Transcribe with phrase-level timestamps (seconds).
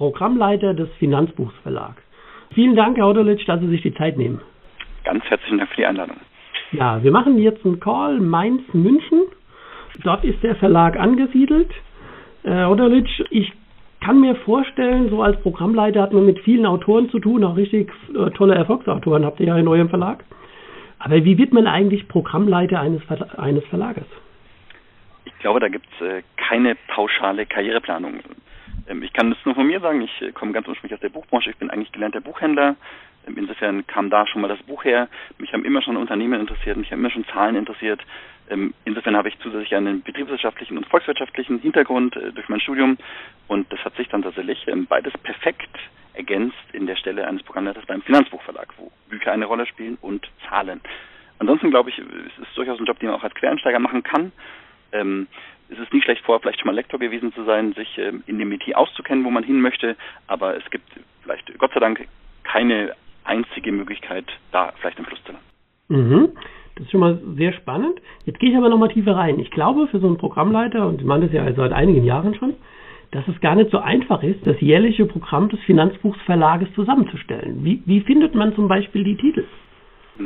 [0.00, 2.02] Programmleiter des Finanzbuchsverlags.
[2.54, 4.40] Vielen Dank, Herr Hodolitsch, dass Sie sich die Zeit nehmen.
[5.04, 6.16] Ganz herzlichen Dank für die Einladung.
[6.72, 9.24] Ja, wir machen jetzt einen Call Mainz-München.
[10.02, 11.70] Dort ist der Verlag angesiedelt.
[12.44, 13.52] Herr Hodolitsch, ich
[14.02, 17.92] kann mir vorstellen, so als Programmleiter hat man mit vielen Autoren zu tun, auch richtig
[18.14, 20.24] äh, tolle Erfolgsautoren habt ihr ja in eurem Verlag.
[20.98, 24.06] Aber wie wird man eigentlich Programmleiter eines, Ver eines Verlages?
[25.26, 28.20] Ich glaube, da gibt es äh, keine pauschale Karriereplanung.
[28.90, 31.08] Ähm, ich kann das nur von mir sagen, ich äh, komme ganz ursprünglich aus der
[31.08, 32.76] Buchbranche, ich bin eigentlich gelernter Buchhändler.
[33.26, 35.08] Ähm, insofern kam da schon mal das Buch her.
[35.38, 38.00] Mich haben immer schon Unternehmen interessiert, mich haben immer schon Zahlen interessiert.
[38.50, 42.98] Ähm, insofern habe ich zusätzlich einen betriebswirtschaftlichen und volkswirtschaftlichen Hintergrund äh, durch mein Studium
[43.46, 45.78] und das hat sich dann tatsächlich beides perfekt
[46.14, 50.80] ergänzt in der Stelle eines Programmleiters beim Finanzbuchverlag, wo Bücher eine Rolle spielen und Zahlen.
[51.38, 54.32] Ansonsten glaube ich, es ist durchaus ein Job, den man auch als Quereinsteiger machen kann
[55.70, 58.38] es ist nicht schlecht vorher vielleicht schon mal Lektor gewesen zu sein, sich ähm, in
[58.38, 59.96] dem Metier auszukennen, wo man hin möchte,
[60.26, 60.88] aber es gibt
[61.22, 62.06] vielleicht Gott sei Dank
[62.44, 65.46] keine einzige Möglichkeit, da vielleicht im Fluss zu landen.
[65.88, 66.28] Mhm.
[66.74, 68.00] Das ist schon mal sehr spannend.
[68.24, 69.38] Jetzt gehe ich aber noch mal tiefer rein.
[69.38, 72.54] Ich glaube, für so einen Programmleiter, und ich meine das ja seit einigen Jahren schon,
[73.10, 77.64] dass es gar nicht so einfach ist, das jährliche Programm des Finanzbuchsverlages zusammenzustellen.
[77.64, 79.44] Wie, wie findet man zum Beispiel die Titel?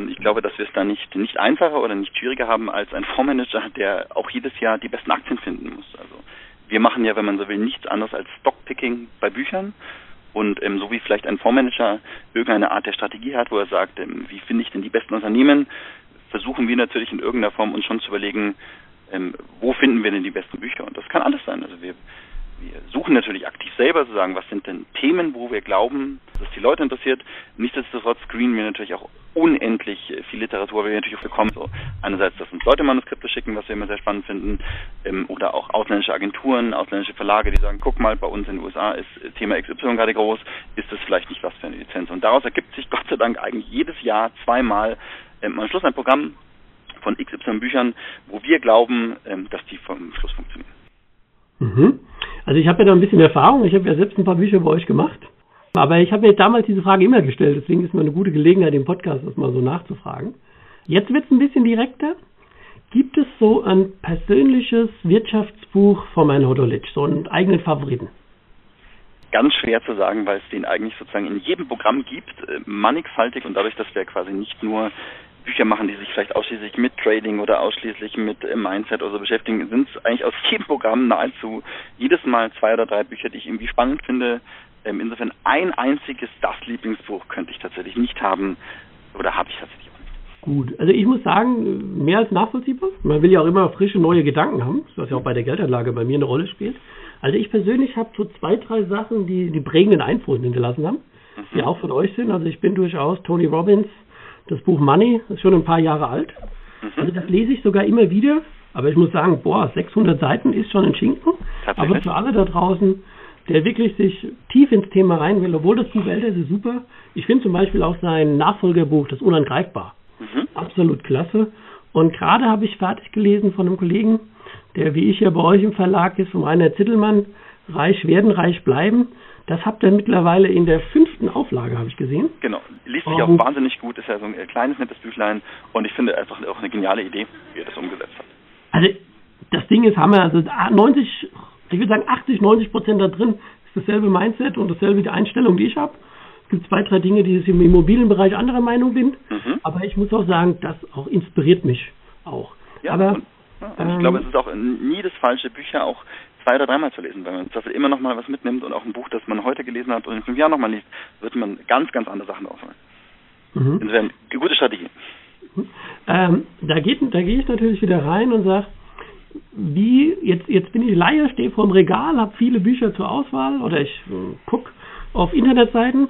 [0.09, 3.05] Ich glaube, dass wir es da nicht, nicht einfacher oder nicht schwieriger haben als ein
[3.05, 5.87] Fondsmanager, der auch jedes Jahr die besten Aktien finden muss.
[5.99, 6.17] Also
[6.69, 9.75] wir machen ja, wenn man so will, nichts anderes als Stockpicking bei Büchern.
[10.33, 12.01] Und ähm, so wie vielleicht ein Fondsmanager
[12.35, 15.15] irgendeine Art der Strategie hat, wo er sagt, ähm, wie finde ich denn die besten
[15.15, 15.69] Unternehmen,
[16.31, 18.57] versuchen wir natürlich in irgendeiner Form uns schon zu überlegen,
[19.13, 20.85] ähm, wo finden wir denn die besten Bücher.
[20.85, 21.63] Und das kann alles sein.
[21.63, 21.95] Also wir
[22.61, 26.51] wir suchen natürlich aktiv selber zu sagen, was sind denn Themen, wo wir glauben, dass
[26.55, 27.23] die Leute interessiert.
[27.57, 29.99] Nichtsdestotrotz screenen wir natürlich auch unendlich
[30.31, 31.51] viel Literatur, weil wir natürlich auch bekommen.
[31.53, 31.69] So
[32.03, 34.59] einerseits, dass uns Leute Manuskripte schicken, was wir immer sehr spannend finden,
[35.05, 38.65] ähm, oder auch ausländische Agenturen, ausländische Verlage, die sagen, guck mal, bei uns in den
[38.65, 40.39] USA ist Thema XY gerade groß,
[40.77, 42.11] ist das vielleicht nicht was für eine Lizenz.
[42.11, 44.97] Und daraus ergibt sich Gott sei Dank eigentlich jedes Jahr zweimal
[45.43, 46.35] ähm, am Schluss ein Programm
[47.03, 47.95] von XY Büchern,
[48.29, 50.73] wo wir glauben, ähm, dass die vom Schluss funktionieren.
[51.59, 52.01] Mhm.
[52.47, 53.65] Also ich habe ja da ein bisschen Erfahrung.
[53.65, 55.19] Ich habe ja selbst ein paar Bücher bei euch gemacht.
[55.77, 57.57] Aber ich habe mir damals diese Frage immer gestellt.
[57.61, 60.35] Deswegen ist mir eine gute Gelegenheit, im Podcast das mal so nachzufragen.
[60.87, 62.15] Jetzt wird es ein bisschen direkter.
[62.91, 68.09] Gibt es so ein persönliches Wirtschaftsbuch von Herrn Hodolitsch, so einen eigenen Favoriten?
[69.33, 73.45] Ganz schwer zu sagen, weil es den eigentlich sozusagen in jedem Programm gibt, äh, mannigfaltig
[73.45, 74.93] und dadurch, dass wir quasi nicht nur
[75.45, 79.19] Bücher machen, die sich vielleicht ausschließlich mit Trading oder ausschließlich mit äh, Mindset oder so
[79.19, 81.63] beschäftigen, sind es eigentlich aus jedem Programm nahezu
[81.99, 84.41] jedes Mal zwei oder drei Bücher, die ich irgendwie spannend finde.
[84.85, 88.57] Ähm, insofern ein einziges das Lieblingsbuch könnte ich tatsächlich nicht haben
[89.19, 90.41] oder habe ich tatsächlich auch nicht.
[90.41, 92.91] Gut, also ich muss sagen, mehr als nachvollziehbar.
[93.03, 95.93] Man will ja auch immer frische neue Gedanken haben, was ja auch bei der Geldanlage
[95.93, 96.77] bei mir eine Rolle spielt.
[97.21, 100.99] Also ich persönlich habe so zwei, drei Sachen, die die prägenden Einfluss hinterlassen haben,
[101.37, 101.43] mhm.
[101.55, 102.31] die auch von euch sind.
[102.31, 103.87] Also ich bin durchaus Tony Robbins
[104.49, 106.35] das Buch Money ist schon ein paar Jahre alt.
[106.83, 106.89] Mhm.
[106.97, 108.43] Also das lese ich sogar immer wieder.
[108.75, 111.35] Aber ich muss sagen, boah, 600 Seiten ist schon ein Schinken.
[111.77, 113.03] Aber für alle da draußen,
[113.49, 116.83] der wirklich sich tief ins Thema rein will, obwohl das Buch älter ist, ist super.
[117.15, 120.49] Ich finde zum Beispiel auch sein Nachfolgerbuch, das Unangreifbar, mhm.
[120.55, 121.53] absolut klasse.
[121.93, 124.19] Und gerade habe ich fertig gelesen von einem Kollegen,
[124.75, 127.27] der wie ich ja bei euch im Verlag ist, von Rainer Zittelmann,
[127.69, 129.09] Reich werden, reich bleiben.
[129.47, 132.31] Das habt ihr mittlerweile in der fünften Auflage, habe ich gesehen.
[132.41, 135.43] Genau, liest sich auch wahnsinnig gut, ist ja so ein kleines, nettes Büchlein
[135.73, 138.25] und ich finde einfach auch eine geniale Idee, wie er das umgesetzt hat.
[138.73, 138.89] Also
[139.51, 141.29] das Ding ist Hammer, also 90,
[141.71, 143.35] ich würde sagen 80, 90 Prozent da drin
[143.67, 145.93] ist dasselbe Mindset und dasselbe die Einstellung, die ich habe.
[146.45, 149.61] Es gibt zwei, drei Dinge, die ich im Immobilienbereich anderer Meinung bin, mhm.
[149.63, 151.93] aber ich muss auch sagen, das auch inspiriert mich
[152.25, 152.53] auch.
[152.83, 153.25] Ja, aber und,
[153.61, 156.03] ja, und ich glaube, es ist auch nie das falsche, Bücher auch
[156.45, 157.25] zwei oder dreimal zu lesen.
[157.25, 159.65] Wenn man das immer noch mal was mitnimmt und auch ein Buch, das man heute
[159.65, 160.87] gelesen hat und in fünf Jahren noch mal liest,
[161.21, 162.75] wird man ganz, ganz andere Sachen ausholen.
[163.55, 163.79] Mhm.
[163.81, 164.89] Insofern, eine gute Strategie.
[166.07, 168.67] Ähm, da, geht, da gehe ich natürlich wieder rein und sage,
[169.53, 173.61] wie, jetzt, jetzt bin ich Laie, stehe vor dem Regal, habe viele Bücher zur Auswahl
[173.63, 174.71] oder ich äh, gucke
[175.13, 176.09] auf Internetseiten.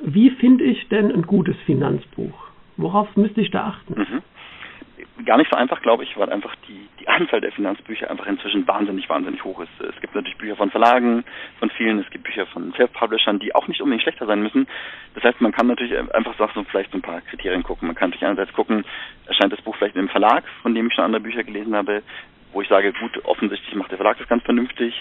[0.00, 2.32] Wie finde ich denn ein gutes Finanzbuch?
[2.76, 3.94] Worauf müsste ich da achten?
[4.00, 4.22] Mhm.
[5.24, 8.66] Gar nicht so einfach, glaube ich, weil einfach die, die Anzahl der Finanzbücher einfach inzwischen
[8.66, 9.80] wahnsinnig, wahnsinnig hoch ist.
[9.80, 11.24] Es gibt natürlich Bücher von Verlagen,
[11.58, 14.66] von vielen, es gibt Bücher von Self-Publishern, die auch nicht unbedingt schlechter sein müssen.
[15.14, 17.88] Das heißt, man kann natürlich einfach so vielleicht so ein paar Kriterien gucken.
[17.88, 18.84] Man kann sich einerseits gucken,
[19.26, 22.02] erscheint das Buch vielleicht in einem Verlag, von dem ich schon andere Bücher gelesen habe,
[22.58, 24.92] wo ich sage, gut, offensichtlich macht der Verlag das ganz vernünftig,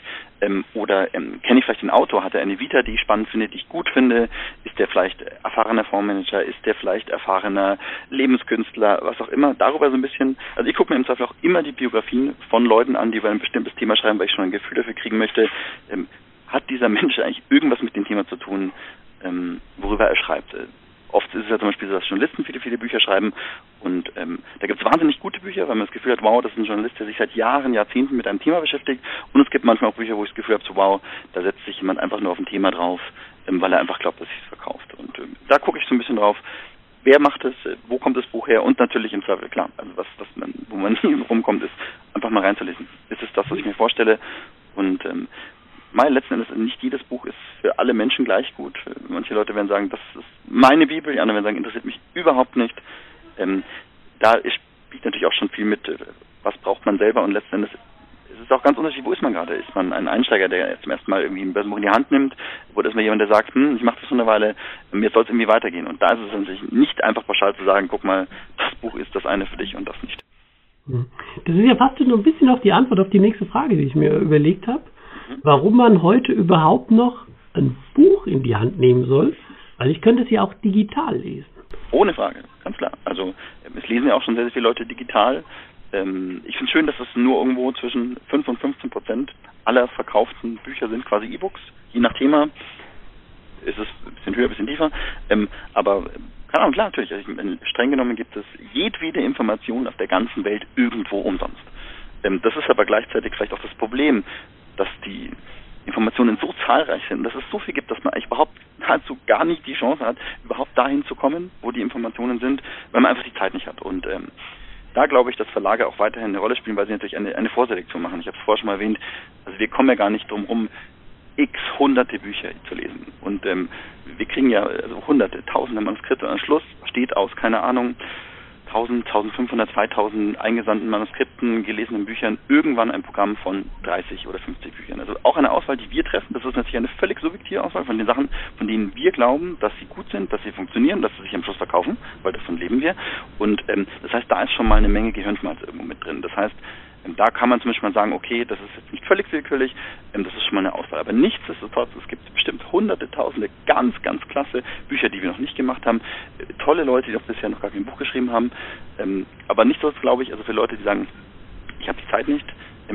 [0.42, 3.30] ähm, oder ähm, kenne ich vielleicht den Autor, hat er eine Vita, die ich spannend
[3.30, 4.30] finde, die ich gut finde,
[4.64, 7.80] ist der vielleicht erfahrener Fondsmanager, ist der vielleicht erfahrener
[8.12, 11.34] Lebenskünstler, was auch immer, darüber so ein bisschen, also ich gucke mir im Zweifel auch
[11.42, 14.44] immer die Biografien von Leuten an, die über ein bestimmtes Thema schreiben, weil ich schon
[14.44, 15.50] ein Gefühl dafür kriegen möchte,
[15.90, 16.06] ähm,
[16.50, 18.72] hat dieser Mensch eigentlich irgendwas mit dem Thema zu tun,
[19.24, 20.54] ähm, worüber er schreibt
[21.12, 23.34] oft ist es ja zum Beispiel so, dass Journalisten viele, viele Bücher schreiben
[23.82, 26.52] und ähm, da gibt es wahnsinnig gute Bücher, weil man das Gefühl hat, wow, das
[26.52, 29.04] ist ein Journalist, der sich seit Jahren, Jahrzehnten mit einem Thema beschäftigt.
[29.34, 31.02] Und es gibt manchmal auch Bücher, wo ich das Gefühl habe, so wow,
[31.34, 33.00] da setzt sich jemand einfach nur auf ein Thema drauf,
[33.48, 34.94] ähm, weil er einfach glaubt, dass es verkauft.
[34.98, 36.38] Und ähm, da gucke ich so ein bisschen drauf,
[37.04, 38.64] wer macht es, äh, wo kommt das Buch her?
[38.64, 41.72] Und natürlich im Zweifel, klar, also was, was man, wo man nie rumkommt, ist
[42.14, 42.88] einfach mal reinzulesen.
[43.10, 44.20] Ist es das, was ich mir vorstelle.
[44.76, 45.28] Und ähm,
[45.92, 48.78] mein letzten Endes nicht jedes Buch ist für alle Menschen gleich gut.
[49.08, 52.56] Manche Leute werden sagen, das ist meine Bibel, die anderen werden sagen, interessiert mich überhaupt
[52.56, 52.76] nicht.
[53.38, 53.64] Ähm,
[54.20, 55.98] da spielt natürlich auch schon viel mit, äh,
[56.44, 57.72] was braucht man selber und letzten Endes
[58.30, 59.56] ist es auch ganz unterschiedlich, wo ist man gerade?
[59.56, 62.36] Ist man ein Einsteiger, der zum ersten Mal irgendwie ein Börsenbuch in die Hand nimmt?
[62.76, 64.56] Oder ist man jemand, der sagt, hm, ich mache das schon eine Weile,
[64.94, 65.88] jetzt soll es irgendwie weitergehen?
[65.88, 69.14] Und da ist es natürlich nicht einfach pauschal zu sagen, guck mal, das Buch ist
[69.16, 70.24] das eine für dich und das nicht.
[70.86, 71.08] Hm.
[71.46, 73.84] Das ist ja fast nur ein bisschen auch die Antwort auf die nächste Frage, die
[73.84, 74.84] ich mir überlegt habe
[75.48, 79.34] warum man heute überhaupt noch ein Buch in die Hand nehmen soll,
[79.78, 81.46] weil ich könnte es ja auch digital lesen.
[81.92, 82.92] Ohne Frage, ganz klar.
[83.06, 83.34] Also
[83.64, 85.46] es lesen ja auch schon sehr, sehr viele Leute digital.
[85.94, 89.34] Ähm, ich finde es schön, dass es nur irgendwo zwischen 5 und 15 Prozent
[89.64, 91.62] aller verkauften Bücher sind quasi E-Books.
[91.94, 92.50] Je nach Thema
[93.66, 94.92] ist es ein bisschen höher, ein bisschen tiefer.
[95.30, 96.10] Ähm, aber
[96.50, 97.14] keine Ahnung, klar, natürlich.
[97.14, 97.24] Also
[97.64, 101.64] streng genommen gibt es jedwede Information auf der ganzen Welt irgendwo umsonst.
[102.24, 104.26] Ähm, das ist aber gleichzeitig vielleicht auch das Problem,
[104.78, 105.32] dass die
[105.86, 109.46] Informationen so zahlreich sind, dass es so viel gibt, dass man eigentlich überhaupt nahezu gar
[109.46, 113.24] nicht die Chance hat, überhaupt dahin zu kommen, wo die Informationen sind, weil man einfach
[113.24, 113.82] die Zeit nicht hat.
[113.82, 114.28] Und ähm,
[114.94, 117.50] da glaube ich, dass Verlage auch weiterhin eine Rolle spielen, weil sie natürlich eine, eine
[117.50, 118.20] Vorselektion machen.
[118.20, 119.00] Ich habe es vorher schon mal erwähnt,
[119.46, 120.70] also wir kommen ja gar nicht drum rum,
[121.38, 123.14] x hunderte Bücher zu lesen.
[123.22, 123.70] Und ähm,
[124.18, 126.28] wir kriegen ja also hunderte, tausende Manuskripte.
[126.28, 127.96] Am Schluss steht aus, keine Ahnung,
[128.68, 135.00] 1000, 1500, 2000 eingesandten Manuskripten, gelesenen Büchern irgendwann ein Programm von 30 oder 50 Büchern.
[135.00, 136.34] Also auch eine Auswahl, die wir treffen.
[136.34, 139.72] Das ist natürlich eine völlig subjektive Auswahl von den Sachen, von denen wir glauben, dass
[139.80, 142.82] sie gut sind, dass sie funktionieren, dass sie sich am Schluss verkaufen, weil davon leben
[142.82, 142.96] wir.
[143.40, 146.22] Und ähm, das heißt, da ist schon mal eine Menge Gehirnschmalz irgendwo mit drin.
[146.22, 146.56] Das heißt,
[147.08, 149.74] ähm, da kann man zum Beispiel mal sagen, okay, das ist jetzt nicht völlig willkürlich,
[150.14, 151.00] ähm, das ist schon mal eine Auswahl.
[151.00, 155.56] Aber nichtsdestotrotz, es gibt bestimmt hunderte, tausende ganz, ganz klasse Bücher, die wir noch nicht
[155.56, 156.02] gemacht haben.
[156.40, 158.52] Äh, tolle Leute, die auch bisher noch gar kein Buch geschrieben haben.
[159.00, 161.08] Ähm, aber nichtsdestotrotz glaube ich, also für Leute, die sagen,
[161.80, 162.46] ich habe die Zeit nicht,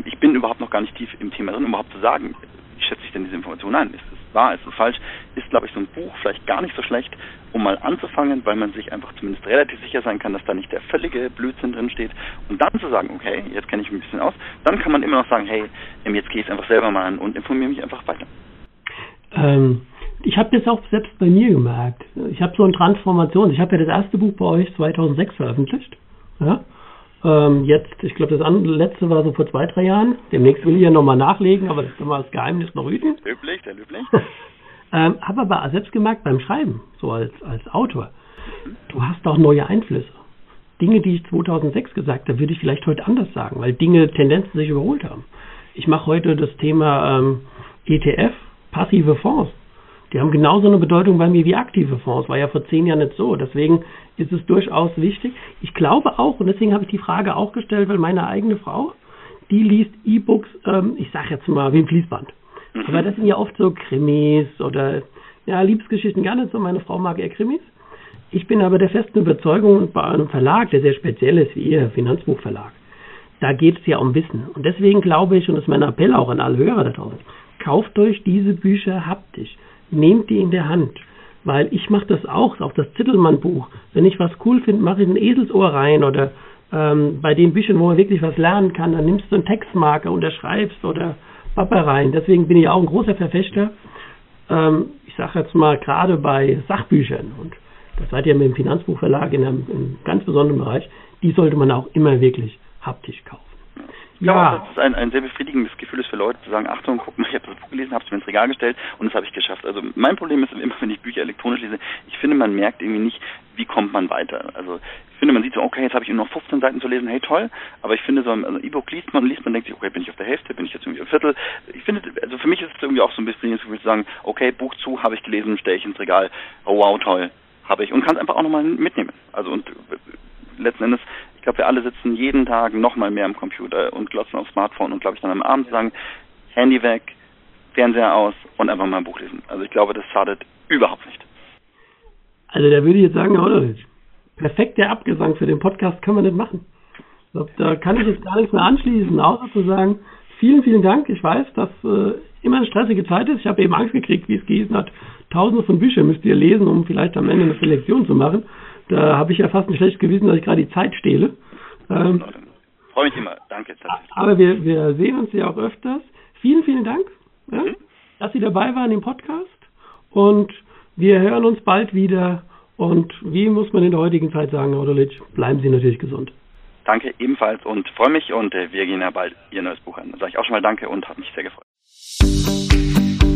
[0.04, 2.34] ich bin überhaupt noch gar nicht tief im Thema drin, um überhaupt zu sagen,
[2.76, 3.88] wie schätze ich denn diese Information ein?
[3.88, 4.96] Ist es wahr, ist es falsch?
[5.34, 7.14] Ist, glaube ich, so ein Buch vielleicht gar nicht so schlecht,
[7.52, 10.72] um mal anzufangen, weil man sich einfach zumindest relativ sicher sein kann, dass da nicht
[10.72, 12.10] der völlige Blödsinn drin steht.
[12.48, 14.34] Und dann zu sagen, okay, jetzt kenne ich mich ein bisschen aus,
[14.64, 15.64] dann kann man immer noch sagen, hey,
[16.04, 18.26] jetzt gehe ich es einfach selber mal an und informiere mich einfach weiter.
[19.34, 19.82] Ähm,
[20.22, 22.04] ich habe das auch selbst bei mir gemerkt.
[22.30, 23.50] Ich habe so eine Transformation.
[23.50, 25.96] Ich habe ja das erste Buch bei euch 2006 veröffentlicht.
[26.40, 26.64] Ja?
[27.24, 30.16] Ähm, jetzt, ich glaube, das letzte war so vor zwei, drei Jahren.
[30.32, 33.16] Demnächst will ich ja nochmal nachlegen, aber das kann man das Geheimnis noch hüten.
[33.24, 34.02] Löblich, der löblich.
[34.92, 38.11] ähm, habe aber selbst gemerkt beim Schreiben, so als, als Autor,
[38.88, 40.08] du hast auch neue Einflüsse.
[40.80, 44.58] Dinge, die ich 2006 gesagt habe, würde ich vielleicht heute anders sagen, weil Dinge, Tendenzen
[44.58, 45.25] sich überholt haben.
[45.75, 47.42] Ich mache heute das Thema ähm,
[47.87, 48.35] ETF,
[48.73, 49.52] passive Fonds.
[50.12, 52.28] Die haben genauso eine Bedeutung bei mir wie aktive Fonds.
[52.28, 53.35] War ja vor zehn Jahren nicht so.
[53.37, 53.83] Deswegen
[54.19, 55.33] ist es durchaus wichtig.
[55.62, 58.92] Ich glaube auch, und deswegen habe ich die Frage auch gestellt, weil meine eigene Frau,
[59.50, 62.28] die liest E-Books, ähm, ich sage jetzt mal, wie ein Fließband.
[62.75, 62.85] Mhm.
[62.88, 65.02] Aber das sind ja oft so Krimis oder
[65.47, 66.59] ja, Liebesgeschichten gar nicht so.
[66.59, 67.61] Meine Frau mag eher Krimis.
[68.31, 71.90] Ich bin aber der festen Überzeugung, bei einem Verlag, der sehr speziell ist wie Ihr
[71.90, 72.73] Finanzbuchverlag,
[73.40, 74.49] da geht es ja um Wissen.
[74.54, 77.19] Und deswegen glaube ich, und das ist mein Appell auch an alle Hörer da draußen,
[77.59, 79.54] kauft euch diese Bücher haptisch
[79.92, 80.99] nehmt die in der Hand.
[81.44, 83.68] Weil ich mache das auch, auch das Zittelmann-Buch.
[83.92, 86.30] Wenn ich was cool finde, mache ich ein Eselsohr rein oder
[86.72, 90.11] ähm, bei den Büchern, wo man wirklich was lernen kann, dann nimmst du einen Textmarker,
[90.11, 91.16] unterschreibst oder
[91.54, 92.12] Papa rein.
[92.12, 93.70] Deswegen bin ich auch ein großer Verfechter.
[94.49, 97.54] Ähm, ich sage jetzt mal gerade bei Sachbüchern und
[97.99, 100.88] das seid ihr mit dem Finanzbuchverlag in einem, in einem ganz besonderen Bereich,
[101.22, 103.51] die sollte man auch immer wirklich haptisch kaufen.
[104.23, 106.99] Ja, ja das ist ein, ein sehr befriedigendes Gefühl ist für Leute zu sagen, Achtung,
[106.99, 109.14] guck mal, ich habe das Buch gelesen, habe es mir ins Regal gestellt und das
[109.14, 109.67] habe ich geschafft.
[109.67, 113.00] Also mein Problem ist immer, wenn ich Bücher elektronisch lese, ich finde, man merkt irgendwie
[113.00, 113.21] nicht,
[113.57, 114.50] wie kommt man weiter.
[114.55, 114.79] Also
[115.11, 117.09] ich finde, man sieht so, okay, jetzt habe ich nur noch 15 Seiten zu lesen,
[117.09, 117.50] hey toll,
[117.83, 120.02] aber ich finde, so ein also E-Book liest man, liest man, denkt sich, okay, bin
[120.02, 121.35] ich auf der Hälfte, bin ich jetzt irgendwie auf Viertel.
[121.75, 124.52] Ich finde, also für mich ist es irgendwie auch so ein Gefühl zu sagen, okay,
[124.52, 126.31] Buch zu, habe ich gelesen, stelle ich ins Regal,
[126.64, 127.31] oh wow, toll,
[127.69, 129.11] habe ich und kann es einfach auch nochmal mitnehmen.
[129.33, 129.64] Also und
[130.59, 131.00] letzten Endes,
[131.42, 134.52] ich glaube, wir alle sitzen jeden Tag noch mal mehr am Computer und glotzen aufs
[134.52, 135.90] Smartphone und glaube ich dann am Abend sagen,
[136.54, 137.02] Handy weg,
[137.72, 139.42] Fernseher aus und einfach mal ein Buch lesen.
[139.49, 141.18] Also ich glaube, das schadet überhaupt nicht.
[142.46, 143.75] Also da würde ich jetzt sagen, oder?
[144.37, 146.64] Perfekt der Abgesang für den Podcast kann man nicht machen.
[147.26, 149.99] Ich glaube, da kann ich jetzt gar nichts mehr anschließen, außer zu sagen,
[150.38, 151.08] vielen, vielen Dank.
[151.08, 153.40] Ich weiß, dass äh, immer eine stressige Zeit ist.
[153.40, 154.92] Ich habe eben Angst gekriegt, wie es gehießen hat.
[155.30, 158.44] Tausende von Büchern müsst ihr lesen, um vielleicht am Ende eine Selektion zu machen.
[158.88, 161.36] Da habe ich ja fast ein schlechtes Gewissen, dass ich gerade die Zeit stehle.
[161.90, 162.22] Ähm,
[162.92, 163.36] Freue mich immer.
[163.48, 163.74] Danke.
[164.14, 166.02] Aber wir, wir sehen uns ja auch öfters.
[166.40, 167.06] Vielen, vielen Dank,
[167.50, 167.76] ja, mhm.
[168.18, 169.48] dass Sie dabei waren im Podcast.
[170.10, 170.52] Und
[170.96, 172.42] wir hören uns bald wieder.
[172.76, 176.32] Und wie muss man in der heutigen Zeit sagen, Herr Odolic, bleiben Sie natürlich gesund.
[176.84, 180.10] Danke ebenfalls und freue mich und äh, wir gehen ja bald Ihr neues Buch an.
[180.12, 181.62] Da sage ich auch schon mal Danke und habe mich sehr gefreut.